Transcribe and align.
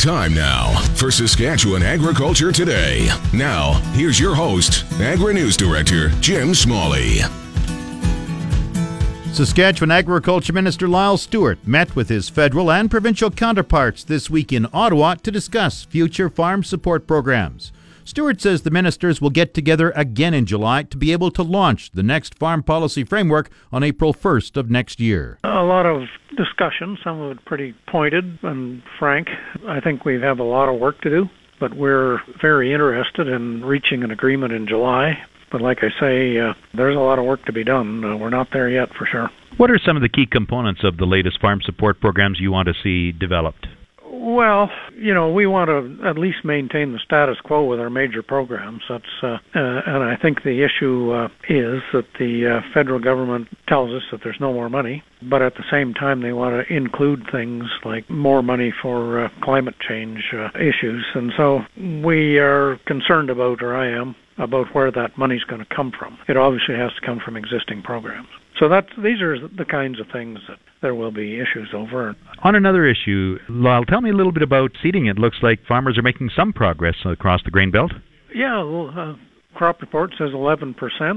Time 0.00 0.32
now 0.32 0.80
for 0.94 1.10
Saskatchewan 1.10 1.82
Agriculture 1.82 2.50
Today. 2.52 3.10
Now, 3.34 3.74
here's 3.92 4.18
your 4.18 4.34
host, 4.34 4.90
Agri 4.98 5.34
News 5.34 5.58
Director 5.58 6.08
Jim 6.22 6.54
Smalley. 6.54 7.18
Saskatchewan 9.34 9.90
Agriculture 9.90 10.54
Minister 10.54 10.88
Lyle 10.88 11.18
Stewart 11.18 11.58
met 11.66 11.94
with 11.94 12.08
his 12.08 12.30
federal 12.30 12.70
and 12.70 12.90
provincial 12.90 13.30
counterparts 13.30 14.02
this 14.02 14.30
week 14.30 14.54
in 14.54 14.66
Ottawa 14.72 15.16
to 15.16 15.30
discuss 15.30 15.84
future 15.84 16.30
farm 16.30 16.64
support 16.64 17.06
programs. 17.06 17.70
Stewart 18.02 18.40
says 18.40 18.62
the 18.62 18.70
ministers 18.70 19.20
will 19.20 19.28
get 19.28 19.52
together 19.52 19.92
again 19.94 20.32
in 20.32 20.46
July 20.46 20.82
to 20.84 20.96
be 20.96 21.12
able 21.12 21.30
to 21.30 21.42
launch 21.42 21.90
the 21.90 22.02
next 22.02 22.34
farm 22.36 22.62
policy 22.62 23.04
framework 23.04 23.50
on 23.70 23.82
April 23.82 24.14
1st 24.14 24.56
of 24.56 24.70
next 24.70 24.98
year. 24.98 25.38
A 25.44 25.62
lot 25.62 25.84
of 25.84 26.08
discussion, 26.36 26.98
some 27.02 27.20
of 27.20 27.36
it 27.36 27.44
pretty 27.44 27.74
pointed 27.86 28.38
and 28.42 28.82
frank. 28.98 29.28
I 29.66 29.80
think 29.80 30.04
we 30.04 30.20
have 30.20 30.38
a 30.38 30.44
lot 30.44 30.68
of 30.68 30.80
work 30.80 31.00
to 31.02 31.10
do, 31.10 31.28
but 31.58 31.74
we're 31.74 32.20
very 32.40 32.72
interested 32.72 33.28
in 33.28 33.64
reaching 33.64 34.02
an 34.02 34.10
agreement 34.10 34.52
in 34.52 34.66
July. 34.66 35.18
But 35.50 35.60
like 35.60 35.78
I 35.82 35.90
say, 35.98 36.38
uh, 36.38 36.54
there's 36.74 36.96
a 36.96 37.00
lot 37.00 37.18
of 37.18 37.24
work 37.24 37.44
to 37.46 37.52
be 37.52 37.64
done. 37.64 38.04
Uh, 38.04 38.16
we're 38.16 38.30
not 38.30 38.48
there 38.52 38.68
yet 38.68 38.94
for 38.94 39.04
sure. 39.06 39.30
What 39.56 39.70
are 39.70 39.78
some 39.78 39.96
of 39.96 40.02
the 40.02 40.08
key 40.08 40.26
components 40.26 40.82
of 40.84 40.96
the 40.96 41.06
latest 41.06 41.40
farm 41.40 41.60
support 41.62 42.00
programs 42.00 42.38
you 42.38 42.52
want 42.52 42.68
to 42.68 42.74
see 42.82 43.12
developed? 43.12 43.66
Well, 44.12 44.70
you 44.96 45.14
know, 45.14 45.30
we 45.30 45.46
want 45.46 45.68
to 45.68 46.04
at 46.04 46.18
least 46.18 46.44
maintain 46.44 46.92
the 46.92 46.98
status 46.98 47.38
quo 47.44 47.64
with 47.64 47.78
our 47.78 47.90
major 47.90 48.24
programs. 48.24 48.82
That's, 48.88 49.04
uh, 49.22 49.26
uh, 49.26 49.38
and 49.54 50.02
I 50.02 50.16
think 50.20 50.42
the 50.42 50.64
issue 50.64 51.12
uh, 51.12 51.28
is 51.48 51.80
that 51.92 52.06
the 52.18 52.58
uh, 52.58 52.74
federal 52.74 52.98
government 52.98 53.46
tells 53.68 53.90
us 53.92 54.02
that 54.10 54.20
there's 54.24 54.40
no 54.40 54.52
more 54.52 54.68
money, 54.68 55.04
but 55.22 55.42
at 55.42 55.54
the 55.54 55.64
same 55.70 55.94
time 55.94 56.22
they 56.22 56.32
want 56.32 56.66
to 56.66 56.74
include 56.74 57.24
things 57.30 57.66
like 57.84 58.10
more 58.10 58.42
money 58.42 58.74
for 58.82 59.26
uh, 59.26 59.28
climate 59.42 59.76
change 59.78 60.24
uh, 60.34 60.48
issues, 60.58 61.04
and 61.14 61.32
so 61.36 61.60
we 62.02 62.38
are 62.38 62.80
concerned 62.86 63.30
about, 63.30 63.62
or 63.62 63.76
I 63.76 63.88
am, 63.90 64.16
about 64.38 64.74
where 64.74 64.90
that 64.90 65.16
money's 65.16 65.44
going 65.44 65.64
to 65.64 65.74
come 65.74 65.92
from. 65.96 66.18
It 66.26 66.36
obviously 66.36 66.74
has 66.74 66.92
to 66.94 67.06
come 67.06 67.20
from 67.24 67.36
existing 67.36 67.82
programs. 67.82 68.28
So 68.60 68.68
that 68.68 68.88
these 69.02 69.22
are 69.22 69.48
the 69.48 69.64
kinds 69.64 69.98
of 69.98 70.06
things 70.12 70.38
that 70.46 70.58
there 70.82 70.94
will 70.94 71.10
be 71.10 71.40
issues 71.40 71.70
over. 71.74 72.14
On 72.42 72.54
another 72.54 72.86
issue, 72.86 73.38
Lyle, 73.48 73.86
tell 73.86 74.02
me 74.02 74.10
a 74.10 74.14
little 74.14 74.32
bit 74.32 74.42
about 74.42 74.72
seeding. 74.82 75.06
It 75.06 75.18
looks 75.18 75.38
like 75.42 75.64
farmers 75.66 75.96
are 75.96 76.02
making 76.02 76.30
some 76.36 76.52
progress 76.52 76.96
across 77.06 77.42
the 77.42 77.50
grain 77.50 77.70
belt. 77.70 77.92
Yeah, 78.34 78.62
well, 78.62 78.92
uh, 78.94 79.14
crop 79.54 79.80
report 79.80 80.12
says 80.18 80.30
11%. 80.30 80.74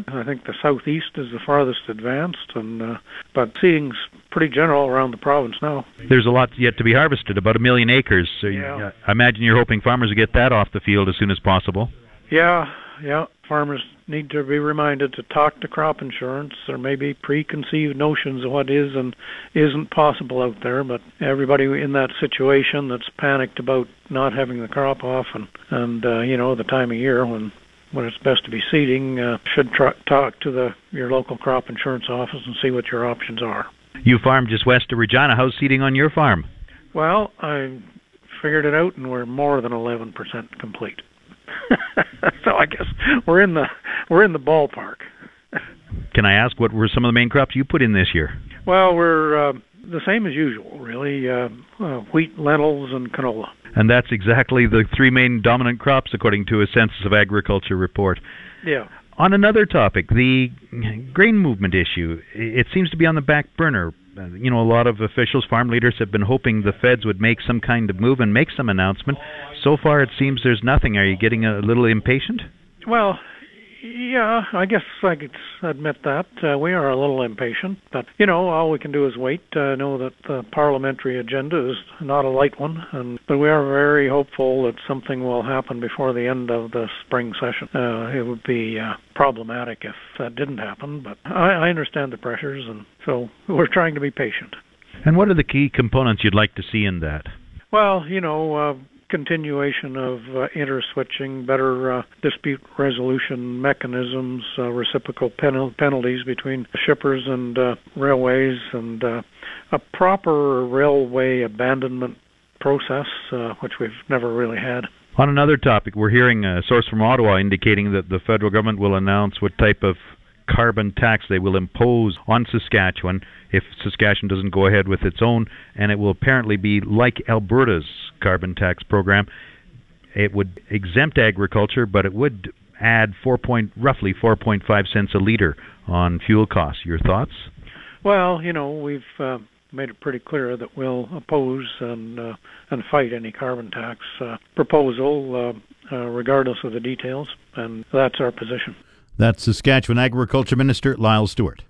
I 0.07 0.23
think 0.23 0.45
the 0.45 0.53
southeast 0.61 1.11
is 1.17 1.31
the 1.33 1.39
farthest 1.45 1.81
advanced, 1.89 2.53
and 2.55 2.81
uh, 2.81 2.97
but 3.35 3.51
seeding's 3.59 3.97
pretty 4.31 4.47
general 4.47 4.87
around 4.87 5.11
the 5.11 5.17
province 5.17 5.55
now. 5.61 5.85
There's 6.07 6.25
a 6.25 6.31
lot 6.31 6.49
yet 6.57 6.77
to 6.77 6.83
be 6.85 6.93
harvested, 6.93 7.37
about 7.37 7.57
a 7.57 7.59
million 7.59 7.89
acres. 7.89 8.29
So 8.39 8.47
yeah. 8.47 8.77
You, 8.77 8.91
I 9.05 9.11
imagine 9.11 9.43
you're 9.43 9.57
hoping 9.57 9.81
farmers 9.81 10.09
will 10.09 10.15
get 10.15 10.31
that 10.33 10.53
off 10.53 10.69
the 10.73 10.79
field 10.79 11.09
as 11.09 11.15
soon 11.19 11.29
as 11.29 11.39
possible. 11.39 11.89
Yeah, 12.31 12.73
yeah. 13.01 13.25
Farmers 13.47 13.83
need 14.07 14.29
to 14.31 14.43
be 14.43 14.59
reminded 14.59 15.13
to 15.13 15.23
talk 15.23 15.59
to 15.61 15.67
crop 15.67 16.01
insurance. 16.01 16.53
There 16.67 16.77
may 16.77 16.95
be 16.95 17.13
preconceived 17.13 17.95
notions 17.95 18.43
of 18.43 18.51
what 18.51 18.69
is 18.69 18.95
and 18.95 19.15
isn't 19.53 19.91
possible 19.91 20.41
out 20.41 20.61
there, 20.61 20.83
but 20.83 21.01
everybody 21.19 21.65
in 21.65 21.93
that 21.93 22.11
situation 22.19 22.89
that's 22.89 23.09
panicked 23.17 23.59
about 23.59 23.87
not 24.09 24.33
having 24.33 24.61
the 24.61 24.67
crop 24.67 25.03
off 25.03 25.27
and 25.33 25.47
and 25.69 26.05
uh, 26.05 26.19
you 26.19 26.37
know 26.37 26.55
the 26.55 26.63
time 26.63 26.91
of 26.91 26.97
year 26.97 27.25
when 27.25 27.51
when 27.91 28.05
it's 28.05 28.17
best 28.17 28.43
to 28.45 28.51
be 28.51 28.61
seeding 28.71 29.19
uh, 29.19 29.37
should 29.53 29.71
try, 29.71 29.93
talk 30.07 30.39
to 30.41 30.51
the 30.51 30.75
your 30.91 31.09
local 31.09 31.37
crop 31.37 31.69
insurance 31.69 32.09
office 32.09 32.41
and 32.45 32.55
see 32.61 32.71
what 32.71 32.87
your 32.91 33.07
options 33.07 33.41
are. 33.41 33.67
You 34.03 34.17
farm 34.19 34.47
just 34.47 34.65
west 34.65 34.91
of 34.91 34.97
Regina. 34.97 35.35
How's 35.35 35.55
seeding 35.59 35.81
on 35.81 35.95
your 35.95 36.09
farm? 36.09 36.45
Well, 36.93 37.31
I 37.39 37.79
figured 38.41 38.65
it 38.65 38.73
out, 38.73 38.97
and 38.97 39.09
we're 39.09 39.25
more 39.25 39.61
than 39.61 39.71
11% 39.71 40.13
complete. 40.59 41.01
so 42.45 42.55
I 42.55 42.65
guess 42.65 42.85
we're 43.25 43.41
in 43.41 43.53
the 43.53 43.65
we're 44.09 44.23
in 44.23 44.33
the 44.33 44.39
ballpark. 44.39 44.97
Can 46.13 46.25
I 46.25 46.33
ask 46.33 46.59
what 46.59 46.73
were 46.73 46.89
some 46.93 47.05
of 47.05 47.09
the 47.09 47.13
main 47.13 47.29
crops 47.29 47.55
you 47.55 47.63
put 47.63 47.81
in 47.81 47.93
this 47.93 48.09
year? 48.13 48.39
Well, 48.65 48.95
we're 48.95 49.49
uh, 49.49 49.53
the 49.89 50.01
same 50.05 50.25
as 50.25 50.33
usual, 50.33 50.79
really. 50.79 51.29
Uh, 51.29 51.49
uh, 51.79 51.99
wheat, 52.13 52.37
lentils, 52.39 52.91
and 52.93 53.11
canola. 53.11 53.47
And 53.75 53.89
that's 53.89 54.07
exactly 54.11 54.67
the 54.67 54.85
three 54.95 55.09
main 55.09 55.41
dominant 55.41 55.79
crops, 55.79 56.11
according 56.13 56.45
to 56.47 56.61
a 56.61 56.67
Census 56.67 57.05
of 57.05 57.13
Agriculture 57.13 57.75
report. 57.75 58.19
Yeah. 58.65 58.87
On 59.17 59.33
another 59.33 59.65
topic, 59.65 60.09
the 60.09 60.49
grain 61.13 61.37
movement 61.37 61.75
issue, 61.75 62.21
it 62.33 62.67
seems 62.73 62.89
to 62.91 62.97
be 62.97 63.05
on 63.05 63.15
the 63.15 63.21
back 63.21 63.45
burner. 63.57 63.93
Uh, 64.17 64.25
you 64.27 64.49
know, 64.49 64.61
a 64.61 64.65
lot 64.67 64.85
of 64.85 65.01
officials, 65.01 65.45
farm 65.49 65.69
leaders 65.69 65.95
have 65.99 66.11
been 66.11 66.21
hoping 66.21 66.61
the 66.61 66.73
feds 66.81 67.05
would 67.05 67.19
make 67.19 67.39
some 67.41 67.59
kind 67.59 67.89
of 67.89 67.99
move 67.99 68.19
and 68.19 68.33
make 68.33 68.49
some 68.55 68.69
announcement. 68.69 69.17
So 69.63 69.77
far, 69.81 70.01
it 70.01 70.09
seems 70.19 70.41
there's 70.43 70.61
nothing. 70.63 70.97
Are 70.97 71.05
you 71.05 71.15
getting 71.17 71.45
a 71.45 71.59
little 71.59 71.85
impatient? 71.85 72.41
Well, 72.85 73.17
yeah, 73.83 74.43
I 74.53 74.65
guess 74.65 74.81
I 75.03 75.15
could 75.15 75.31
admit 75.61 75.97
that. 76.03 76.25
Uh, 76.41 76.57
we 76.57 76.73
are 76.73 76.89
a 76.89 76.99
little 76.99 77.21
impatient, 77.21 77.79
but, 77.91 78.05
you 78.17 78.25
know, 78.25 78.49
all 78.49 78.71
we 78.71 78.79
can 78.79 78.91
do 78.91 79.05
is 79.07 79.17
wait. 79.17 79.41
Uh, 79.55 79.75
know 79.75 79.97
that 79.97 80.13
the 80.25 80.43
parliamentary 80.53 81.19
agenda 81.19 81.69
is 81.69 81.75
not 82.01 82.23
a 82.23 82.29
light 82.29 82.59
one, 82.59 82.85
and 82.93 83.19
but 83.27 83.37
we 83.37 83.49
are 83.49 83.65
very 83.65 84.07
hopeful 84.07 84.63
that 84.63 84.75
something 84.87 85.23
will 85.23 85.43
happen 85.43 85.81
before 85.81 86.13
the 86.13 86.27
end 86.27 86.49
of 86.49 86.71
the 86.71 86.87
spring 87.05 87.33
session. 87.33 87.67
Uh, 87.75 88.07
it 88.17 88.25
would 88.25 88.43
be 88.43 88.77
uh, 88.79 88.93
problematic 89.15 89.79
if 89.81 89.95
that 90.17 90.35
didn't 90.35 90.59
happen, 90.59 91.03
but 91.03 91.17
I, 91.25 91.51
I 91.51 91.69
understand 91.69 92.13
the 92.13 92.17
pressures, 92.17 92.63
and 92.67 92.85
so 93.05 93.29
we're 93.49 93.67
trying 93.71 93.95
to 93.95 94.01
be 94.01 94.11
patient. 94.11 94.55
And 95.05 95.17
what 95.17 95.27
are 95.27 95.35
the 95.35 95.43
key 95.43 95.69
components 95.73 96.23
you'd 96.23 96.35
like 96.35 96.55
to 96.55 96.63
see 96.71 96.85
in 96.85 97.01
that? 97.01 97.23
Well, 97.71 98.05
you 98.07 98.21
know, 98.21 98.55
uh, 98.55 98.73
continuation 99.13 99.95
of 99.95 100.19
uh, 100.35 100.47
interswitching, 100.55 101.45
better 101.45 101.99
uh, 101.99 102.01
dispute 102.23 102.59
resolution 102.79 103.61
mechanisms, 103.61 104.41
uh, 104.57 104.63
reciprocal 104.69 105.29
pen- 105.29 105.75
penalties 105.77 106.23
between 106.25 106.65
shippers 106.83 107.21
and 107.27 107.55
uh, 107.59 107.75
railways, 107.95 108.57
and 108.73 109.03
uh, 109.03 109.21
a 109.71 109.77
proper 109.93 110.65
railway 110.65 111.43
abandonment 111.43 112.17
process, 112.59 113.05
uh, 113.31 113.53
which 113.59 113.73
we've 113.79 113.91
never 114.09 114.33
really 114.33 114.57
had. 114.57 114.85
On 115.19 115.29
another 115.29 115.57
topic, 115.57 115.95
we're 115.95 116.09
hearing 116.09 116.43
a 116.43 116.63
source 116.67 116.87
from 116.89 117.03
Ottawa 117.03 117.37
indicating 117.37 117.93
that 117.93 118.09
the 118.09 118.19
federal 118.25 118.49
government 118.49 118.79
will 118.79 118.95
announce 118.95 119.39
what 119.43 119.51
type 119.59 119.83
of 119.83 119.95
carbon 120.49 120.91
tax 120.97 121.25
they 121.29 121.37
will 121.37 121.55
impose 121.55 122.17
on 122.27 122.47
Saskatchewan 122.51 123.21
if 123.53 123.63
Saskatchewan 123.83 124.27
doesn't 124.27 124.49
go 124.49 124.65
ahead 124.65 124.87
with 124.87 125.03
its 125.03 125.21
own, 125.21 125.45
and 125.75 125.91
it 125.91 125.99
will 125.99 126.09
apparently 126.09 126.57
be 126.57 126.81
like 126.81 127.21
Alberta's 127.29 127.85
carbon 128.21 128.55
tax 128.55 128.83
program. 128.83 129.27
It 130.15 130.33
would 130.33 130.59
exempt 130.69 131.17
agriculture, 131.17 131.85
but 131.85 132.05
it 132.05 132.13
would 132.13 132.51
add 132.81 133.13
four 133.23 133.37
point 133.37 133.71
roughly 133.77 134.13
4.5 134.13 134.91
cents 134.91 135.13
a 135.13 135.19
liter 135.19 135.55
on 135.87 136.19
fuel 136.25 136.47
costs. 136.47 136.81
Your 136.83 136.99
thoughts? 136.99 137.31
Well, 138.03 138.41
you 138.41 138.51
know, 138.51 138.71
we've 138.71 139.01
uh, 139.19 139.37
made 139.71 139.89
it 139.89 139.99
pretty 140.01 140.19
clear 140.19 140.57
that 140.57 140.75
we'll 140.75 141.07
oppose 141.15 141.67
and 141.79 142.19
uh, 142.19 142.33
and 142.71 142.83
fight 142.89 143.13
any 143.13 143.31
carbon 143.31 143.69
tax 143.71 143.99
uh, 144.19 144.37
proposal, 144.55 145.53
uh, 145.91 145.95
uh, 145.95 146.05
regardless 146.07 146.57
of 146.63 146.73
the 146.73 146.79
details, 146.79 147.27
and 147.55 147.85
that's 147.93 148.15
our 148.19 148.31
position. 148.31 148.75
That's 149.17 149.43
Saskatchewan 149.43 149.99
Agriculture 149.99 150.55
Minister 150.55 150.97
Lyle 150.97 151.27
Stewart. 151.27 151.63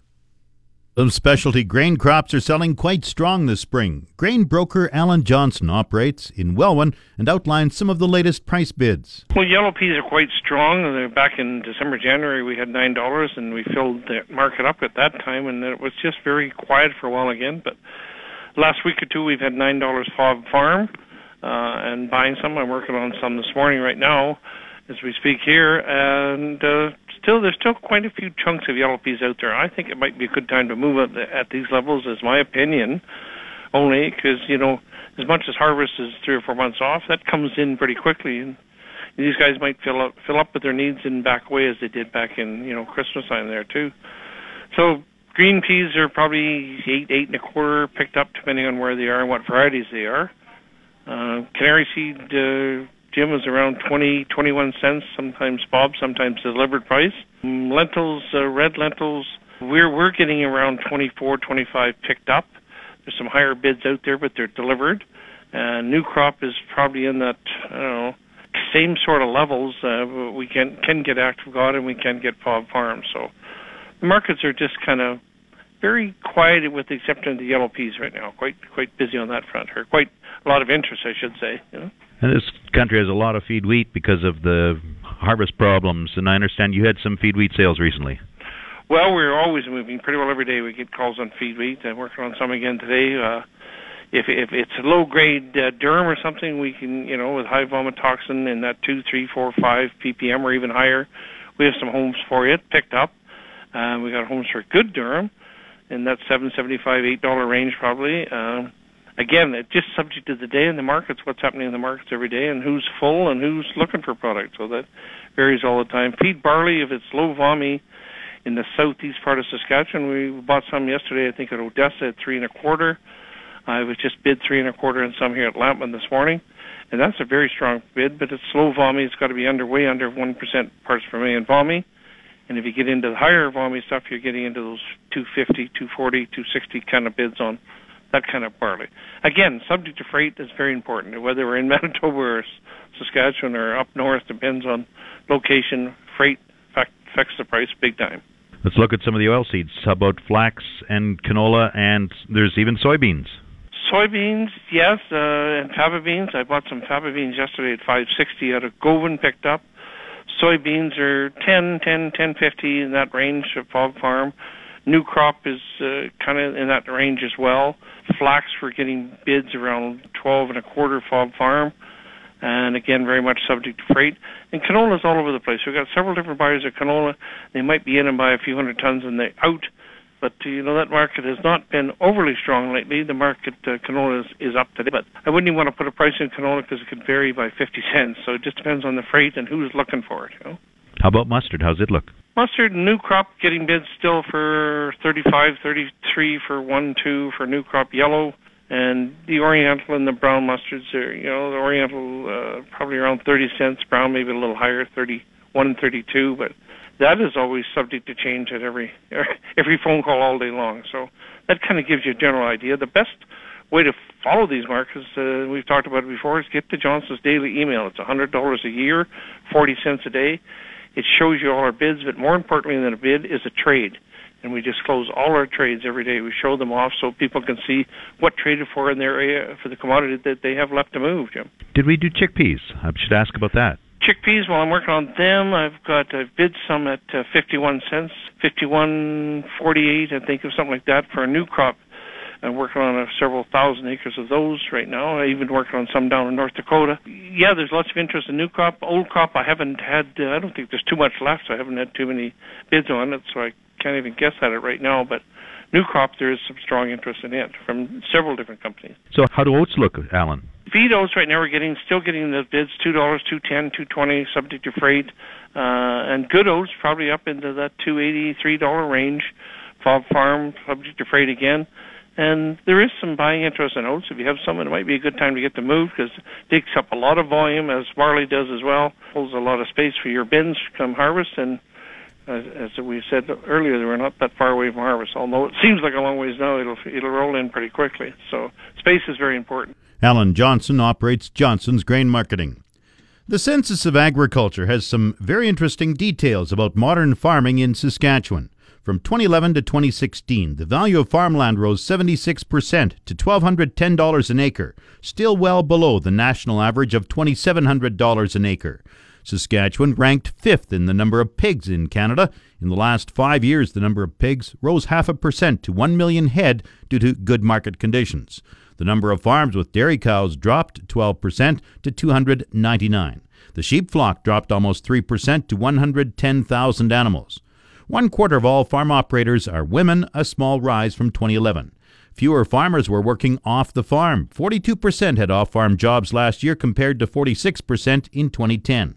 Some 0.95 1.09
specialty 1.09 1.63
grain 1.63 1.97
crops 1.97 2.35
are 2.35 2.39
selling 2.39 2.75
quite 2.75 3.03
strong 3.03 3.47
this 3.47 3.61
spring. 3.61 4.05
Grain 4.15 4.43
broker 4.43 4.91
Alan 4.93 5.23
Johnson 5.23 5.67
operates 5.67 6.29
in 6.29 6.53
Welwyn 6.53 6.93
and 7.17 7.27
outlines 7.27 7.75
some 7.75 7.89
of 7.89 7.97
the 7.97 8.07
latest 8.07 8.45
price 8.45 8.71
bids. 8.71 9.25
Well, 9.35 9.43
yellow 9.43 9.71
peas 9.71 9.97
are 9.97 10.07
quite 10.07 10.29
strong. 10.37 11.11
Back 11.15 11.39
in 11.39 11.63
December, 11.63 11.97
January, 11.97 12.43
we 12.43 12.55
had 12.55 12.69
nine 12.69 12.93
dollars, 12.93 13.31
and 13.35 13.55
we 13.55 13.63
filled 13.73 14.03
the 14.03 14.19
market 14.29 14.67
up 14.67 14.83
at 14.83 14.93
that 14.95 15.13
time, 15.25 15.47
and 15.47 15.63
it 15.63 15.79
was 15.79 15.93
just 15.99 16.17
very 16.23 16.51
quiet 16.51 16.91
for 17.01 17.07
a 17.07 17.09
while 17.09 17.29
again. 17.29 17.63
But 17.63 17.75
last 18.55 18.85
week 18.85 19.01
or 19.01 19.07
two, 19.07 19.23
we've 19.23 19.39
had 19.39 19.55
nine 19.55 19.79
dollars 19.79 20.07
farm, 20.15 20.45
uh, 20.53 20.87
and 21.41 22.11
buying 22.11 22.35
some. 22.39 22.55
I'm 22.55 22.69
working 22.69 22.93
on 22.93 23.13
some 23.19 23.37
this 23.37 23.49
morning 23.55 23.79
right 23.79 23.97
now, 23.97 24.37
as 24.89 24.97
we 25.01 25.11
speak 25.19 25.39
here, 25.43 25.79
and. 25.79 26.63
Uh, 26.63 26.91
still 27.23 27.41
there's 27.41 27.55
still 27.59 27.73
quite 27.73 28.05
a 28.05 28.09
few 28.09 28.29
chunks 28.43 28.65
of 28.69 28.77
yellow 28.77 28.97
peas 28.97 29.19
out 29.23 29.37
there. 29.41 29.55
I 29.55 29.69
think 29.69 29.89
it 29.89 29.97
might 29.97 30.19
be 30.19 30.25
a 30.25 30.27
good 30.27 30.47
time 30.47 30.67
to 30.67 30.75
move 30.75 30.99
at, 30.99 31.15
the, 31.15 31.23
at 31.33 31.49
these 31.49 31.65
levels, 31.71 32.05
is 32.05 32.21
my 32.21 32.37
opinion. 32.37 33.01
Only 33.73 34.11
because 34.11 34.37
you 34.47 34.57
know, 34.57 34.79
as 35.17 35.27
much 35.27 35.45
as 35.49 35.55
harvest 35.55 35.93
is 35.97 36.11
three 36.23 36.35
or 36.35 36.41
four 36.41 36.53
months 36.53 36.77
off, 36.79 37.03
that 37.09 37.25
comes 37.25 37.51
in 37.57 37.77
pretty 37.77 37.95
quickly, 37.95 38.39
and 38.39 38.55
these 39.17 39.35
guys 39.35 39.59
might 39.59 39.77
fill 39.83 40.01
up 40.01 40.13
fill 40.27 40.39
up 40.39 40.53
with 40.53 40.61
their 40.61 40.73
needs 40.73 40.99
and 41.03 41.23
back 41.23 41.49
away 41.49 41.67
as 41.67 41.75
they 41.81 41.87
did 41.87 42.11
back 42.11 42.37
in 42.37 42.65
you 42.65 42.75
know 42.75 42.85
Christmas 42.85 43.25
time 43.27 43.47
there 43.47 43.63
too. 43.63 43.91
So 44.75 45.03
green 45.33 45.61
peas 45.61 45.95
are 45.95 46.09
probably 46.09 46.83
eight 46.85 47.09
eight 47.09 47.27
and 47.27 47.35
a 47.35 47.39
quarter 47.39 47.87
picked 47.87 48.17
up 48.17 48.27
depending 48.33 48.65
on 48.65 48.79
where 48.79 48.95
they 48.95 49.07
are 49.07 49.21
and 49.21 49.29
what 49.29 49.41
varieties 49.49 49.85
they 49.91 50.05
are. 50.05 50.29
Uh, 51.05 51.45
canary 51.55 51.87
seed 51.95 52.17
uh, 52.17 52.87
Jim 53.13 53.33
is 53.33 53.45
around 53.45 53.77
20, 53.87 54.25
21 54.25 54.73
cents, 54.81 55.05
sometimes 55.15 55.61
Fob, 55.69 55.91
sometimes 55.99 56.41
delivered 56.41 56.85
price. 56.85 57.13
Mm, 57.43 57.71
lentils, 57.71 58.23
uh, 58.33 58.45
red 58.45 58.77
lentils, 58.77 59.27
we're 59.61 59.89
we're 59.89 60.11
getting 60.11 60.43
around 60.43 60.79
24, 60.89 61.37
25 61.37 61.93
picked 62.05 62.29
up. 62.29 62.45
There's 63.05 63.17
some 63.17 63.27
higher 63.27 63.55
bids 63.55 63.85
out 63.85 63.99
there, 64.03 64.17
but 64.17 64.31
they're 64.35 64.47
delivered. 64.47 65.03
And 65.51 65.91
new 65.91 66.03
crop 66.03 66.41
is 66.41 66.53
probably 66.73 67.05
in 67.05 67.19
that 67.19 67.37
I 67.65 67.69
don't 67.69 67.81
know 67.81 68.15
same 68.73 68.95
sort 69.03 69.21
of 69.21 69.29
levels. 69.29 69.75
Uh, 69.83 70.31
we 70.31 70.47
can 70.47 70.77
can 70.83 71.03
get 71.03 71.17
active 71.17 71.53
God 71.53 71.75
and 71.75 71.85
we 71.85 71.95
can 71.95 72.19
get 72.19 72.35
Fob 72.43 72.67
Farm. 72.69 73.03
So 73.13 73.29
the 73.99 74.07
markets 74.07 74.43
are 74.43 74.53
just 74.53 74.73
kind 74.85 75.01
of 75.01 75.19
very 75.81 76.15
quiet, 76.23 76.71
with 76.71 76.87
the 76.87 76.95
exception 76.95 77.33
of 77.33 77.37
the 77.39 77.45
yellow 77.45 77.67
peas 77.67 77.93
right 77.99 78.13
now. 78.13 78.33
Quite 78.37 78.55
quite 78.73 78.95
busy 78.97 79.17
on 79.17 79.27
that 79.29 79.43
front, 79.51 79.69
or 79.75 79.85
quite 79.85 80.09
a 80.45 80.49
lot 80.49 80.61
of 80.61 80.69
interest, 80.69 81.03
I 81.05 81.13
should 81.19 81.33
say. 81.39 81.61
You 81.71 81.79
know? 81.79 81.91
And 82.23 82.33
this 82.33 82.49
country 82.71 82.99
has 82.99 83.09
a 83.09 83.13
lot 83.13 83.35
of 83.35 83.43
feed 83.45 83.65
wheat 83.65 83.91
because 83.93 84.23
of 84.23 84.43
the 84.43 84.79
harvest 85.03 85.57
problems. 85.57 86.11
And 86.15 86.29
I 86.29 86.35
understand 86.35 86.73
you 86.73 86.85
had 86.85 86.95
some 87.03 87.17
feed 87.17 87.35
wheat 87.35 87.51
sales 87.57 87.81
recently. 87.81 88.17
Well, 88.89 89.13
we're 89.13 89.37
always 89.37 89.65
moving. 89.67 89.99
Pretty 89.99 90.17
well 90.17 90.31
every 90.31 90.45
day 90.45 90.61
we 90.61 90.71
get 90.71 90.93
calls 90.93 91.19
on 91.19 91.33
feed 91.37 91.57
wheat. 91.57 91.79
I'm 91.83 91.97
working 91.97 92.23
on 92.23 92.33
some 92.39 92.51
again 92.51 92.79
today. 92.79 93.21
Uh, 93.21 93.41
if 94.13 94.27
if 94.29 94.49
it's 94.53 94.71
low 94.85 95.05
grade 95.05 95.51
uh, 95.57 95.71
durum 95.71 96.05
or 96.05 96.15
something, 96.23 96.61
we 96.61 96.71
can 96.71 97.07
you 97.07 97.17
know 97.17 97.35
with 97.35 97.45
high 97.45 97.65
vomitoxin 97.65 98.49
in 98.49 98.61
that 98.61 98.81
two, 98.83 99.01
three, 99.09 99.27
four, 99.33 99.51
five 99.59 99.89
ppm 100.05 100.43
or 100.43 100.53
even 100.53 100.69
higher, 100.69 101.09
we 101.59 101.65
have 101.65 101.73
some 101.77 101.89
homes 101.89 102.15
for 102.29 102.47
it 102.47 102.61
picked 102.69 102.93
up. 102.93 103.11
Uh, 103.73 103.99
we 103.99 104.11
got 104.11 104.27
homes 104.27 104.47
for 104.49 104.63
good 104.71 104.93
durum 104.93 105.29
in 105.89 106.05
that 106.05 106.19
seven 106.29 106.51
seventy 106.55 106.77
five, 106.81 107.03
eight 107.03 107.21
dollar 107.21 107.45
range 107.45 107.73
probably. 107.79 108.25
Uh, 108.31 108.69
again, 109.17 109.53
it's 109.53 109.69
just 109.69 109.87
subject 109.95 110.27
to 110.27 110.35
the 110.35 110.47
day 110.47 110.65
in 110.65 110.75
the 110.75 110.83
markets, 110.83 111.21
what's 111.23 111.41
happening 111.41 111.67
in 111.67 111.73
the 111.73 111.79
markets 111.79 112.09
every 112.11 112.29
day, 112.29 112.47
and 112.47 112.63
who's 112.63 112.87
full 112.99 113.29
and 113.29 113.41
who's 113.41 113.67
looking 113.75 114.01
for 114.01 114.15
product. 114.15 114.55
So 114.57 114.67
that 114.69 114.85
varies 115.35 115.63
all 115.63 115.79
the 115.79 115.89
time. 115.89 116.13
Feed 116.19 116.41
barley 116.41 116.81
if 116.81 116.91
it's 116.91 117.05
low 117.13 117.33
vomi 117.33 117.81
in 118.45 118.55
the 118.55 118.65
southeast 118.75 119.19
part 119.23 119.39
of 119.39 119.45
Saskatchewan. 119.49 120.09
We 120.09 120.41
bought 120.41 120.63
some 120.69 120.87
yesterday, 120.87 121.27
I 121.27 121.35
think 121.35 121.51
at 121.51 121.59
Odessa 121.59 122.07
at 122.07 122.15
three 122.23 122.35
and 122.35 122.45
a 122.45 122.49
quarter. 122.49 122.99
I 123.65 123.83
was 123.83 123.97
just 123.97 124.21
bid 124.23 124.41
three 124.45 124.59
and 124.59 124.67
a 124.67 124.73
quarter 124.73 125.03
and 125.03 125.13
some 125.17 125.33
here 125.33 125.47
at 125.47 125.55
Lampman 125.55 125.93
this 125.93 126.03
morning, 126.11 126.41
and 126.91 126.99
that's 126.99 127.15
a 127.21 127.25
very 127.25 127.49
strong 127.53 127.81
bid. 127.95 128.19
But 128.19 128.31
it's 128.31 128.43
slow 128.51 128.73
vomi; 128.73 129.05
it's 129.05 129.15
got 129.15 129.27
to 129.27 129.33
be 129.33 129.47
underway 129.47 129.87
under 129.87 130.09
one 130.09 130.35
percent 130.35 130.71
parts 130.83 131.05
per 131.09 131.19
million 131.19 131.45
vomi. 131.45 131.85
And 132.49 132.57
if 132.57 132.65
you 132.65 132.73
get 132.73 132.89
into 132.89 133.09
the 133.09 133.15
higher 133.15 133.49
vomi 133.49 133.81
stuff, 133.85 134.03
you're 134.09 134.19
getting 134.19 134.43
into 134.43 134.59
those 134.59 134.81
250, 135.11 135.69
240, 135.79 136.25
260 136.25 136.81
kind 136.91 137.07
of 137.07 137.15
bids 137.15 137.39
on 137.39 137.57
that 138.13 138.23
kind 138.31 138.45
of 138.45 138.57
barley. 138.59 138.87
Again, 139.23 139.61
subject 139.67 139.97
to 139.97 140.05
freight 140.09 140.35
is 140.39 140.49
very 140.55 140.71
important. 140.71 141.21
Whether 141.21 141.45
we're 141.45 141.57
in 141.57 141.67
Manitoba 141.73 142.17
or 142.17 142.45
Saskatchewan 142.97 143.55
or 143.55 143.77
up 143.77 143.87
north 143.95 144.23
depends 144.27 144.65
on 144.65 144.87
location. 145.29 145.93
Freight 146.15 146.39
affects 146.71 147.33
the 147.37 147.43
price 147.43 147.67
big 147.81 147.97
time. 147.97 148.21
Let's 148.63 148.77
look 148.77 148.93
at 148.93 148.99
some 149.03 149.13
of 149.13 149.19
the 149.19 149.27
oil 149.27 149.45
seeds. 149.51 149.71
How 149.83 149.91
about 149.91 150.21
flax 150.25 150.63
and 150.87 151.21
canola, 151.21 151.75
and 151.75 152.13
there's 152.29 152.53
even 152.57 152.77
soybeans 152.77 153.27
soybeans, 153.93 154.49
yes, 154.71 154.99
uh, 155.11 155.61
and 155.61 155.69
faba 155.71 156.03
beans. 156.03 156.29
I 156.33 156.43
bought 156.43 156.63
some 156.67 156.81
faba 156.81 157.13
beans 157.13 157.35
yesterday 157.37 157.73
at 157.73 157.79
560 157.85 158.53
out 158.53 158.63
of 158.63 158.79
Govan 158.79 159.17
picked 159.17 159.45
up. 159.45 159.61
Soybeans 160.41 160.97
are 160.97 161.29
10, 161.45 161.79
10, 161.83 162.11
10, 162.15 162.35
50 162.39 162.81
in 162.81 162.91
that 162.93 163.13
range 163.13 163.45
at 163.55 163.69
Fob 163.69 163.97
Farm. 163.99 164.33
New 164.85 165.03
crop 165.03 165.37
is 165.45 165.59
uh, 165.79 166.09
kind 166.23 166.39
of 166.39 166.55
in 166.55 166.67
that 166.67 166.89
range 166.91 167.19
as 167.23 167.31
well. 167.39 167.75
Flax, 168.19 168.47
we're 168.61 168.71
getting 168.71 169.15
bids 169.25 169.55
around 169.55 170.01
12 170.21 170.49
and 170.49 170.57
a 170.57 170.61
quarter 170.61 171.01
Fob 171.09 171.29
Farm. 171.37 171.71
And 172.41 172.75
again, 172.75 173.05
very 173.05 173.21
much 173.21 173.39
subject 173.47 173.79
to 173.79 173.93
freight. 173.93 174.17
And 174.51 174.61
canola 174.61 174.95
is 174.95 175.01
all 175.05 175.17
over 175.17 175.31
the 175.31 175.39
place. 175.39 175.59
We've 175.65 175.73
got 175.73 175.87
several 175.95 176.13
different 176.13 176.37
buyers 176.37 176.65
of 176.65 176.73
canola. 176.73 177.13
They 177.53 177.61
might 177.61 177.85
be 177.85 177.97
in 177.97 178.07
and 178.07 178.17
buy 178.17 178.33
a 178.33 178.37
few 178.37 178.55
hundred 178.55 178.79
tons 178.79 179.03
and 179.05 179.17
they're 179.17 179.33
out 179.41 179.63
but 180.23 180.31
you 180.45 180.63
know 180.63 180.73
that 180.75 180.89
market 180.89 181.25
has 181.25 181.37
not 181.43 181.69
been 181.69 181.91
overly 181.99 182.31
strong 182.41 182.73
lately. 182.73 183.03
The 183.03 183.13
market 183.13 183.55
uh, 183.67 183.71
canola 183.85 184.21
is, 184.21 184.25
is 184.39 184.55
up 184.57 184.73
today, 184.73 184.89
but 184.89 185.03
I 185.25 185.29
wouldn't 185.29 185.49
even 185.49 185.57
want 185.57 185.67
to 185.67 185.75
put 185.75 185.85
a 185.85 185.91
price 185.91 186.13
in 186.21 186.29
canola 186.29 186.61
because 186.61 186.79
it 186.79 186.87
could 186.87 187.05
vary 187.05 187.33
by 187.33 187.49
50 187.49 187.83
cents. 187.93 188.19
So 188.25 188.35
it 188.35 188.41
just 188.41 188.55
depends 188.55 188.85
on 188.85 188.95
the 188.95 189.03
freight 189.11 189.35
and 189.35 189.49
who's 189.49 189.73
looking 189.75 190.01
for 190.01 190.27
it. 190.27 190.31
You 190.39 190.51
know. 190.51 190.57
How 191.01 191.09
about 191.09 191.27
mustard? 191.27 191.61
How's 191.61 191.81
it 191.81 191.91
look? 191.91 192.05
Mustard, 192.35 192.73
new 192.73 192.97
crop 192.97 193.27
getting 193.41 193.67
bids 193.67 193.85
still 193.99 194.23
for 194.29 194.95
35, 195.03 195.53
33 195.61 196.39
for 196.47 196.61
one, 196.61 196.95
two 197.03 197.31
for 197.37 197.45
new 197.45 197.63
crop 197.63 197.93
yellow, 197.93 198.33
and 198.71 199.15
the 199.27 199.39
Oriental 199.39 199.95
and 199.95 200.07
the 200.07 200.11
brown 200.11 200.47
mustards 200.47 200.91
are, 200.95 201.13
you 201.13 201.25
know, 201.25 201.51
the 201.51 201.57
Oriental 201.57 202.25
uh, 202.25 202.61
probably 202.75 202.97
around 202.97 203.21
30 203.23 203.49
cents, 203.57 203.83
brown 203.87 204.13
maybe 204.13 204.31
a 204.31 204.33
little 204.33 204.55
higher, 204.55 204.87
31 204.95 205.67
and 205.67 205.77
32, 205.77 206.35
but 206.35 206.53
that 206.99 207.21
is 207.21 207.33
always 207.35 207.65
subject 207.75 208.07
to 208.07 208.15
change 208.15 208.51
at 208.51 208.63
every 208.63 208.91
every 209.57 209.79
phone 209.83 210.01
call 210.01 210.21
all 210.21 210.39
day 210.39 210.49
long. 210.49 210.81
So 210.91 211.09
that 211.47 211.61
kind 211.61 211.79
of 211.79 211.87
gives 211.87 212.03
you 212.03 212.11
a 212.11 212.15
general 212.15 212.47
idea. 212.47 212.77
The 212.77 212.87
best 212.87 213.15
way 213.71 213.83
to 213.83 213.93
follow 214.23 214.47
these 214.47 214.67
markets, 214.67 215.05
uh, 215.17 215.47
we've 215.49 215.67
talked 215.67 215.85
about 215.85 216.03
it 216.03 216.09
before, 216.09 216.39
is 216.39 216.47
get 216.51 216.69
the 216.71 216.77
Johnson's 216.77 217.19
daily 217.23 217.61
email. 217.61 217.87
It's 217.87 217.97
$100 217.97 218.65
a 218.65 218.69
year, 218.69 219.07
40 219.51 219.75
cents 219.83 220.03
a 220.05 220.09
day. 220.09 220.39
It 220.95 221.05
shows 221.19 221.39
you 221.41 221.51
all 221.51 221.59
our 221.59 221.71
bids, 221.71 222.03
but 222.05 222.17
more 222.17 222.35
importantly 222.35 222.81
than 222.81 222.93
a 222.93 222.97
bid 222.97 223.25
is 223.25 223.41
a 223.45 223.49
trade. 223.49 223.93
And 224.43 224.51
we 224.51 224.61
disclose 224.61 225.09
all 225.15 225.31
our 225.31 225.47
trades 225.47 225.83
every 225.87 226.03
day. 226.03 226.19
We 226.19 226.33
show 226.41 226.57
them 226.57 226.71
off 226.73 226.91
so 226.99 227.11
people 227.17 227.41
can 227.41 227.57
see 227.65 227.85
what 228.19 228.35
traded 228.35 228.67
for 228.73 228.91
in 228.91 228.99
their 228.99 229.19
area 229.21 229.55
for 229.63 229.69
the 229.69 229.77
commodity 229.77 230.17
that 230.25 230.39
they 230.43 230.55
have 230.55 230.71
left 230.71 230.91
to 230.93 230.99
move, 230.99 231.29
Jim. 231.33 231.49
Did 231.73 231.85
we 231.85 231.95
do 231.95 232.09
chickpeas? 232.09 232.59
I 232.75 232.91
should 232.97 233.13
ask 233.13 233.33
about 233.35 233.53
that 233.53 233.79
chickpeas, 234.03 234.49
while 234.49 234.61
I'm 234.61 234.69
working 234.69 234.89
on 234.89 235.13
them, 235.17 235.53
I've 235.53 235.81
got 235.85 236.13
I've 236.13 236.35
bid 236.35 236.55
some 236.67 236.87
at 236.87 237.01
uh, 237.13 237.23
51 237.31 237.81
cents, 237.89 238.11
51.48, 238.43 240.13
I 240.13 240.25
think, 240.25 240.43
or 240.43 240.51
something 240.55 240.71
like 240.71 240.85
that 240.85 241.05
for 241.13 241.23
a 241.23 241.27
new 241.27 241.45
crop. 241.45 241.77
I'm 242.43 242.55
working 242.55 242.81
on 242.81 243.07
several 243.19 243.45
thousand 243.51 243.87
acres 243.87 244.15
of 244.17 244.29
those 244.29 244.59
right 244.71 244.87
now. 244.87 245.19
I 245.19 245.27
even 245.27 245.51
working 245.51 245.79
on 245.79 245.87
some 245.93 246.09
down 246.09 246.27
in 246.27 246.35
North 246.35 246.53
Dakota. 246.53 246.99
Yeah, 247.05 247.53
there's 247.55 247.71
lots 247.71 247.89
of 247.89 247.97
interest 247.97 248.27
in 248.29 248.37
new 248.37 248.49
crop. 248.49 248.77
Old 248.81 249.09
crop, 249.09 249.31
I 249.35 249.43
haven't 249.43 249.79
had. 249.79 250.07
Uh, 250.19 250.29
I 250.29 250.39
don't 250.39 250.53
think 250.55 250.69
there's 250.69 250.83
too 250.83 250.97
much 250.97 251.13
left. 251.21 251.43
So 251.47 251.53
I 251.53 251.57
haven't 251.57 251.77
had 251.77 251.95
too 251.95 252.05
many 252.05 252.33
bids 252.69 252.89
on 252.89 253.13
it, 253.13 253.21
so 253.33 253.39
I 253.39 253.51
can't 253.81 253.97
even 253.97 254.13
guess 254.17 254.33
at 254.41 254.51
it 254.51 254.59
right 254.59 254.81
now. 254.81 255.03
But 255.03 255.21
new 255.71 255.83
crop, 255.83 256.11
there 256.19 256.31
is 256.31 256.39
some 256.47 256.57
strong 256.61 256.91
interest 256.91 257.21
in 257.23 257.33
it 257.33 257.51
from 257.65 258.03
several 258.13 258.35
different 258.35 258.61
companies. 258.61 258.95
So 259.13 259.25
how 259.31 259.43
do 259.43 259.55
oats 259.55 259.73
look, 259.77 259.97
Alan? 260.11 260.49
feed 260.73 260.91
oats 260.91 261.13
right 261.15 261.27
now 261.27 261.39
we're 261.39 261.49
getting 261.49 261.75
still 261.85 262.01
getting 262.01 262.31
the 262.31 262.41
bids 262.51 262.71
two 262.83 262.91
dollars, 262.91 263.21
two 263.29 263.39
ten, 263.39 263.71
two 263.75 263.85
twenty, 263.85 264.25
subject 264.33 264.63
to 264.65 264.71
freight, 264.71 265.05
uh, 265.55 266.09
and 266.09 266.27
good 266.29 266.47
oats 266.47 266.71
probably 266.81 267.11
up 267.11 267.27
into 267.27 267.53
that 267.53 267.71
two 267.85 267.99
eighty, 267.99 268.35
three 268.41 268.57
dollar 268.57 268.87
range. 268.87 269.23
Fob 269.83 270.03
Farm 270.11 270.53
subject 270.65 270.97
to 270.97 271.05
freight 271.05 271.29
again. 271.29 271.67
And 272.15 272.59
there 272.65 272.81
is 272.81 272.91
some 273.01 273.15
buying 273.15 273.43
interest 273.43 273.75
in 273.75 273.85
oats. 273.85 274.05
If 274.11 274.19
you 274.19 274.27
have 274.27 274.35
some, 274.45 274.59
it 274.59 274.65
might 274.65 274.85
be 274.85 274.95
a 274.95 274.99
good 274.99 275.17
time 275.17 275.33
to 275.35 275.41
get 275.41 275.55
them 275.55 275.65
moved 275.65 275.93
because 275.97 276.11
it 276.15 276.49
takes 276.49 276.69
up 276.77 276.91
a 276.91 276.95
lot 276.95 277.17
of 277.17 277.27
volume, 277.27 277.69
as 277.71 277.85
barley 277.95 278.27
does 278.27 278.47
as 278.53 278.61
well. 278.63 278.93
Holds 279.13 279.33
a 279.33 279.37
lot 279.37 279.59
of 279.59 279.67
space 279.67 279.93
for 280.01 280.09
your 280.09 280.25
bins 280.25 280.57
come 280.77 280.93
harvest. 280.93 281.31
And 281.37 281.59
as, 282.27 282.45
as 282.55 282.83
we 282.83 283.01
said 283.09 283.29
earlier, 283.47 283.79
we're 283.85 283.97
not 283.97 284.13
that 284.19 284.31
far 284.37 284.49
away 284.49 284.69
from 284.69 284.81
harvest. 284.81 285.13
Although 285.15 285.45
it 285.45 285.53
seems 285.63 285.81
like 285.81 285.93
a 285.95 286.01
long 286.01 286.17
ways 286.17 286.35
now, 286.39 286.59
it'll 286.59 286.77
it'll 286.85 287.09
roll 287.09 287.35
in 287.35 287.49
pretty 287.49 287.69
quickly. 287.69 288.13
So 288.29 288.51
space 288.77 289.01
is 289.07 289.17
very 289.17 289.35
important. 289.35 289.75
Alan 290.03 290.35
Johnson 290.35 290.79
operates 290.79 291.29
Johnson's 291.29 291.83
Grain 291.83 292.09
Marketing. 292.09 292.61
The 293.27 293.39
Census 293.39 293.85
of 293.85 293.95
Agriculture 293.95 294.65
has 294.65 294.85
some 294.85 295.15
very 295.19 295.47
interesting 295.47 295.93
details 295.93 296.51
about 296.51 296.75
modern 296.75 297.15
farming 297.15 297.57
in 297.57 297.73
Saskatchewan. 297.73 298.49
From 298.83 298.99
2011 298.99 299.53
to 299.53 299.61
2016, 299.61 300.57
the 300.57 300.65
value 300.65 300.99
of 300.99 301.07
farmland 301.07 301.57
rose 301.57 301.81
76% 301.81 302.95
to 303.05 303.15
$1,210 303.15 304.29
an 304.29 304.39
acre, 304.41 304.75
still 305.01 305.37
well 305.37 305.63
below 305.63 305.99
the 305.99 306.11
national 306.11 306.61
average 306.61 306.93
of 306.93 307.07
$2,700 307.07 308.35
an 308.35 308.45
acre. 308.45 308.83
Saskatchewan 309.23 309.93
ranked 309.93 310.33
fifth 310.37 310.73
in 310.73 310.85
the 310.85 310.93
number 310.93 311.21
of 311.21 311.37
pigs 311.37 311.69
in 311.69 311.87
Canada. 311.87 312.29
In 312.61 312.67
the 312.67 312.75
last 312.75 313.11
five 313.11 313.41
years, 313.41 313.71
the 313.71 313.79
number 313.79 314.03
of 314.03 314.19
pigs 314.19 314.53
rose 314.61 314.85
half 314.85 315.07
a 315.07 315.13
percent 315.13 315.63
to 315.63 315.71
1 315.71 315.95
million 315.95 316.27
head 316.27 316.61
due 316.89 316.99
to 316.99 317.13
good 317.13 317.41
market 317.41 317.79
conditions. 317.79 318.41
The 318.75 318.83
number 318.83 319.11
of 319.11 319.21
farms 319.21 319.55
with 319.55 319.71
dairy 319.71 319.97
cows 319.97 320.35
dropped 320.35 320.85
12% 320.87 321.61
to 321.83 321.91
299. 321.91 323.21
The 323.53 323.63
sheep 323.63 323.91
flock 323.91 324.25
dropped 324.25 324.51
almost 324.51 324.85
3% 324.85 325.47
to 325.47 325.55
110,000 325.55 326.91
animals. 326.91 327.39
One 327.87 328.09
quarter 328.09 328.35
of 328.35 328.45
all 328.45 328.63
farm 328.63 328.91
operators 328.91 329.47
are 329.47 329.63
women, 329.63 330.05
a 330.13 330.23
small 330.23 330.61
rise 330.61 330.95
from 330.95 331.11
2011. 331.11 331.73
Fewer 332.13 332.45
farmers 332.45 332.89
were 332.89 333.01
working 333.01 333.39
off 333.43 333.73
the 333.73 333.83
farm. 333.83 334.29
42% 334.33 335.17
had 335.17 335.31
off 335.31 335.51
farm 335.51 335.77
jobs 335.77 336.13
last 336.13 336.43
year 336.43 336.55
compared 336.55 336.99
to 336.99 337.07
46% 337.07 338.07
in 338.11 338.29
2010. 338.29 338.95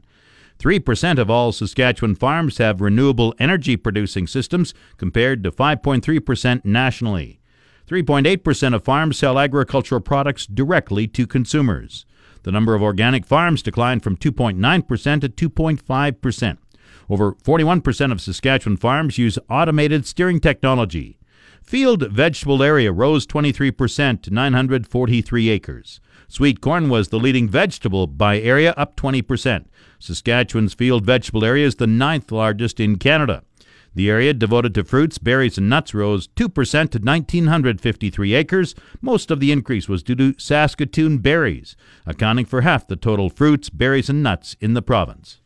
3% 0.59 1.19
of 1.19 1.31
all 1.31 1.53
Saskatchewan 1.53 2.15
farms 2.15 2.59
have 2.59 2.81
renewable 2.81 3.35
energy 3.39 3.77
producing 3.77 4.27
systems 4.27 4.75
compared 4.97 5.43
to 5.43 5.51
5.3% 5.51 6.65
nationally. 6.65 7.41
3.8% 7.89 8.75
of 8.75 8.85
farms 8.85 9.19
sell 9.19 9.39
agricultural 9.39 10.01
products 10.01 10.47
directly 10.47 11.07
to 11.09 11.27
consumers. 11.27 12.05
The 12.43 12.53
number 12.53 12.75
of 12.75 12.83
organic 12.83 13.27
farms 13.27 13.63
declined 13.63 14.03
from 14.03 14.17
2.9% 14.17 15.37
to 15.37 15.51
2.5%. 15.51 16.59
Over 17.09 17.33
41% 17.33 18.13
of 18.13 18.21
Saskatchewan 18.21 18.77
farms 18.77 19.19
use 19.19 19.39
automated 19.49 20.07
steering 20.07 20.41
technology. 20.41 21.19
Field 21.63 22.09
vegetable 22.11 22.63
area 22.63 22.93
rose 22.93 23.27
23% 23.27 24.23
to 24.23 24.31
943 24.31 25.49
acres. 25.49 26.01
Sweet 26.29 26.61
corn 26.61 26.89
was 26.89 27.09
the 27.09 27.19
leading 27.19 27.49
vegetable 27.49 28.07
by 28.07 28.41
area, 28.41 28.73
up 28.77 28.97
20%. 28.97 29.67
Saskatchewan's 29.99 30.75
field 30.75 31.05
vegetable 31.05 31.45
area 31.45 31.67
is 31.67 31.77
the 31.77 31.87
ninth 31.87 32.31
largest 32.31 32.81
in 32.81 32.97
Canada. 32.97 33.43
The 33.95 34.11
area 34.11 34.35
devoted 34.35 34.75
to 34.75 34.85
fruits, 34.85 35.17
berries, 35.17 35.57
and 35.57 35.71
nuts 35.71 35.95
rose 35.95 36.29
2% 36.29 36.91
to 36.91 36.99
1,953 36.99 38.35
acres. 38.35 38.75
Most 39.01 39.31
of 39.31 39.41
the 39.41 39.51
increase 39.51 39.89
was 39.89 40.03
due 40.03 40.15
to 40.17 40.35
Saskatoon 40.39 41.19
berries, 41.19 41.77
accounting 42.05 42.45
for 42.45 42.61
half 42.61 42.87
the 42.87 42.97
total 42.97 43.31
fruits, 43.31 43.71
berries, 43.71 44.11
and 44.11 44.23
nuts 44.23 44.55
in 44.61 44.75
the 44.75 44.83
province. 44.83 45.41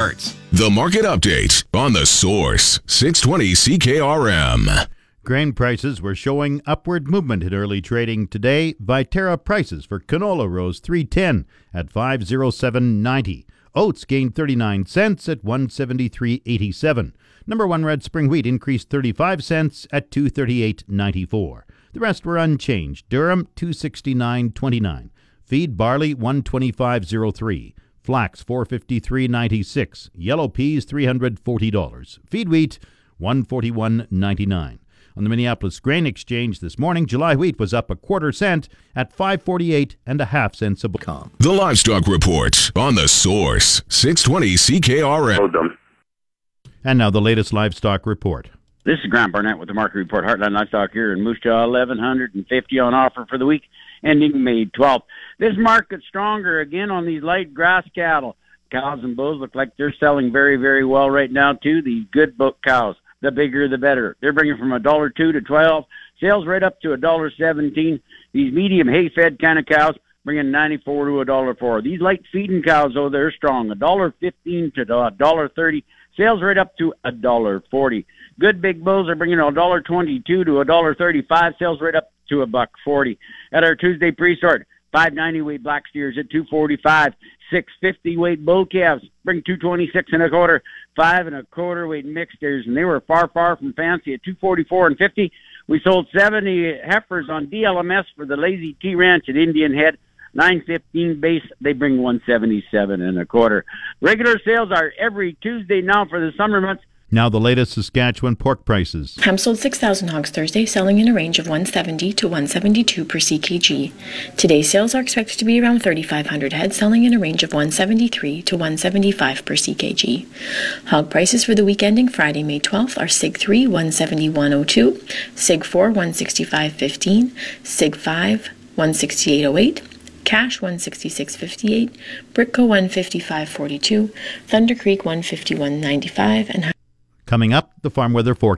The 0.00 0.70
market 0.72 1.02
update 1.02 1.62
on 1.74 1.92
the 1.92 2.06
source 2.06 2.80
620 2.86 3.52
CKRM. 3.52 4.88
Grain 5.24 5.52
prices 5.52 6.00
were 6.00 6.14
showing 6.14 6.62
upward 6.64 7.06
movement 7.06 7.42
in 7.42 7.52
early 7.52 7.82
trading 7.82 8.26
today. 8.26 8.72
Viterra 8.82 9.36
prices 9.36 9.84
for 9.84 10.00
canola 10.00 10.50
rose 10.50 10.80
310 10.80 11.44
at 11.74 11.92
507.90. 11.92 13.44
Oats 13.74 14.06
gained 14.06 14.34
39 14.34 14.86
cents 14.86 15.28
at 15.28 15.44
173.87. 15.44 17.12
Number 17.46 17.66
1 17.66 17.84
red 17.84 18.02
spring 18.02 18.28
wheat 18.28 18.46
increased 18.46 18.88
35 18.88 19.44
cents 19.44 19.86
at 19.92 20.10
238.94. 20.10 21.62
The 21.92 22.00
rest 22.00 22.24
were 22.24 22.38
unchanged. 22.38 23.06
Durum 23.10 23.48
269.29. 23.54 25.10
Feed 25.44 25.76
barley 25.76 26.14
125.03. 26.14 27.74
Flax 28.10 28.42
453.96. 28.42 30.10
Yellow 30.16 30.48
peas 30.48 30.84
$340. 30.84 32.18
Feed 32.28 32.48
wheat 32.48 32.80
141.99. 33.20 34.78
On 35.16 35.22
the 35.22 35.30
Minneapolis 35.30 35.78
Grain 35.78 36.06
Exchange 36.06 36.58
this 36.58 36.76
morning, 36.76 37.06
July 37.06 37.36
wheat 37.36 37.60
was 37.60 37.72
up 37.72 37.88
a 37.88 37.94
quarter 37.94 38.32
cent 38.32 38.68
at 38.96 39.12
548 39.12 39.94
and 40.04 40.20
a 40.20 40.24
half 40.24 40.56
cents 40.56 40.82
a 40.82 40.88
bushel. 40.88 41.30
The 41.38 41.52
Livestock 41.52 42.08
Report 42.08 42.72
on 42.74 42.96
the 42.96 43.06
source 43.06 43.80
620 43.88 44.54
CKRM. 44.54 45.76
And 46.82 46.98
now 46.98 47.10
the 47.10 47.20
latest 47.20 47.52
livestock 47.52 48.06
report. 48.06 48.50
This 48.84 48.98
is 49.04 49.06
Grant 49.08 49.32
Barnett 49.32 49.56
with 49.56 49.68
the 49.68 49.74
market 49.74 49.98
report. 49.98 50.24
Heartland 50.24 50.54
Livestock 50.54 50.90
here 50.90 51.12
in 51.12 51.22
Moose 51.22 51.38
Jaw, 51.40 51.68
1150 51.68 52.78
on 52.80 52.92
offer 52.92 53.24
for 53.30 53.38
the 53.38 53.46
week 53.46 53.62
ending 54.02 54.42
May 54.42 54.66
12th. 54.66 55.02
This 55.38 55.54
market's 55.56 56.06
stronger 56.06 56.60
again 56.60 56.90
on 56.90 57.06
these 57.06 57.22
light 57.22 57.54
grass 57.54 57.86
cattle. 57.94 58.36
Cows 58.70 59.00
and 59.02 59.16
bulls 59.16 59.40
look 59.40 59.54
like 59.54 59.76
they're 59.76 59.94
selling 59.98 60.32
very, 60.32 60.56
very 60.56 60.84
well 60.84 61.10
right 61.10 61.30
now 61.30 61.54
too. 61.54 61.82
These 61.82 62.06
good 62.12 62.38
book 62.38 62.58
cows, 62.64 62.96
the 63.20 63.30
bigger 63.32 63.68
the 63.68 63.78
better. 63.78 64.16
They're 64.20 64.32
bringing 64.32 64.58
from 64.58 64.72
a 64.72 64.78
dollar 64.78 65.10
two 65.10 65.32
to 65.32 65.40
twelve. 65.40 65.86
Sales 66.20 66.46
right 66.46 66.62
up 66.62 66.80
to 66.82 66.92
a 66.92 66.96
dollar 66.96 67.32
seventeen. 67.36 68.00
These 68.32 68.52
medium 68.52 68.86
hay-fed 68.86 69.40
kind 69.40 69.58
of 69.58 69.66
cows 69.66 69.96
bringing 70.24 70.50
ninety-four 70.50 71.06
to 71.06 71.20
a 71.20 71.24
dollar 71.24 71.54
four. 71.54 71.82
These 71.82 72.00
light 72.00 72.22
feeding 72.30 72.62
cows, 72.62 72.92
though, 72.94 73.08
they're 73.08 73.32
strong. 73.32 73.70
A 73.70 73.74
dollar 73.74 74.14
fifteen 74.20 74.70
to 74.76 74.82
a 74.82 75.10
dollar 75.10 75.48
thirty. 75.48 75.84
Sales 76.16 76.42
right 76.42 76.58
up 76.58 76.76
to 76.78 76.92
a 77.04 77.10
dollar 77.10 77.62
forty. 77.70 78.06
Good 78.38 78.60
big 78.62 78.84
bulls 78.84 79.08
are 79.08 79.14
bringing 79.16 79.40
a 79.40 79.50
dollar 79.50 79.80
twenty-two 79.80 80.44
to 80.44 80.60
a 80.60 80.64
dollar 80.64 80.94
thirty-five. 80.94 81.54
Sales 81.58 81.80
right 81.80 81.94
up 81.94 82.12
to 82.30 82.42
a 82.42 82.46
buck 82.46 82.70
forty. 82.84 83.18
At 83.52 83.64
our 83.64 83.74
Tuesday 83.74 84.10
pre-sort, 84.10 84.66
five 84.92 85.12
ninety 85.12 85.42
weight 85.42 85.62
black 85.62 85.84
steers 85.88 86.16
at 86.18 86.30
two 86.30 86.44
forty-five. 86.50 87.12
Six 87.52 87.72
fifty 87.80 88.16
weight 88.16 88.44
bull 88.44 88.64
calves 88.64 89.04
bring 89.24 89.42
two 89.44 89.56
twenty-six 89.56 90.12
and 90.12 90.22
a 90.22 90.30
quarter. 90.30 90.62
Five 90.96 91.26
and 91.26 91.36
a 91.36 91.44
quarter 91.44 91.86
weight 91.86 92.06
mixed 92.06 92.36
steers, 92.36 92.66
and 92.66 92.76
they 92.76 92.84
were 92.84 93.00
far, 93.00 93.28
far 93.28 93.56
from 93.56 93.72
fancy 93.74 94.14
at 94.14 94.22
two 94.22 94.36
forty-four 94.40 94.86
and 94.86 94.96
fifty. 94.96 95.32
We 95.66 95.80
sold 95.84 96.08
seventy 96.16 96.78
heifers 96.78 97.28
on 97.28 97.48
DLMS 97.48 98.04
for 98.16 98.24
the 98.24 98.36
Lazy 98.36 98.74
T 98.74 98.94
Ranch 98.94 99.28
at 99.28 99.36
Indian 99.36 99.74
Head. 99.74 99.98
915 100.34 101.20
base, 101.20 101.42
they 101.60 101.72
bring 101.72 102.00
177 102.00 103.02
and 103.02 103.18
a 103.18 103.26
quarter. 103.26 103.64
Regular 104.00 104.38
sales 104.44 104.70
are 104.70 104.92
every 104.98 105.36
Tuesday 105.42 105.80
now 105.80 106.04
for 106.04 106.20
the 106.20 106.32
summer 106.36 106.60
months. 106.60 106.84
Now 107.12 107.28
the 107.28 107.40
latest 107.40 107.72
Saskatchewan 107.72 108.36
pork 108.36 108.64
prices. 108.64 109.16
Ham 109.22 109.36
sold 109.36 109.58
6,000 109.58 110.08
hogs 110.08 110.30
Thursday, 110.30 110.64
selling 110.64 111.00
in 111.00 111.08
a 111.08 111.12
range 111.12 111.40
of 111.40 111.46
170 111.46 112.12
to 112.12 112.28
172 112.28 113.04
per 113.04 113.18
ckg. 113.18 113.92
Today's 114.36 114.70
sales 114.70 114.94
are 114.94 115.00
expected 115.00 115.36
to 115.40 115.44
be 115.44 115.60
around 115.60 115.82
3,500 115.82 116.52
head, 116.52 116.72
selling 116.72 117.02
in 117.02 117.12
a 117.12 117.18
range 117.18 117.42
of 117.42 117.52
173 117.52 118.42
to 118.42 118.54
175 118.54 119.44
per 119.44 119.54
ckg. 119.54 120.26
Hog 120.86 121.10
prices 121.10 121.44
for 121.44 121.56
the 121.56 121.64
week 121.64 121.82
ending 121.82 122.06
Friday, 122.06 122.44
May 122.44 122.60
12th 122.60 122.96
are 122.96 123.08
Sig 123.08 123.38
3 123.38 123.66
171.02, 123.66 125.36
Sig 125.36 125.64
4 125.64 125.90
165.15, 125.90 127.32
Sig 127.66 127.96
5 127.96 128.50
168.08. 128.78 129.82
Cash 130.22 130.60
166.58, 130.60 131.90
Britco 132.34 132.68
155.42, 132.68 134.14
Thunder 134.46 134.74
Creek 134.76 135.02
151.95, 135.02 136.50
and 136.50 136.72
Coming 137.30 137.52
up, 137.52 137.70
the 137.82 137.90
farm 137.90 138.12
weather 138.12 138.34
forecast. 138.34 138.48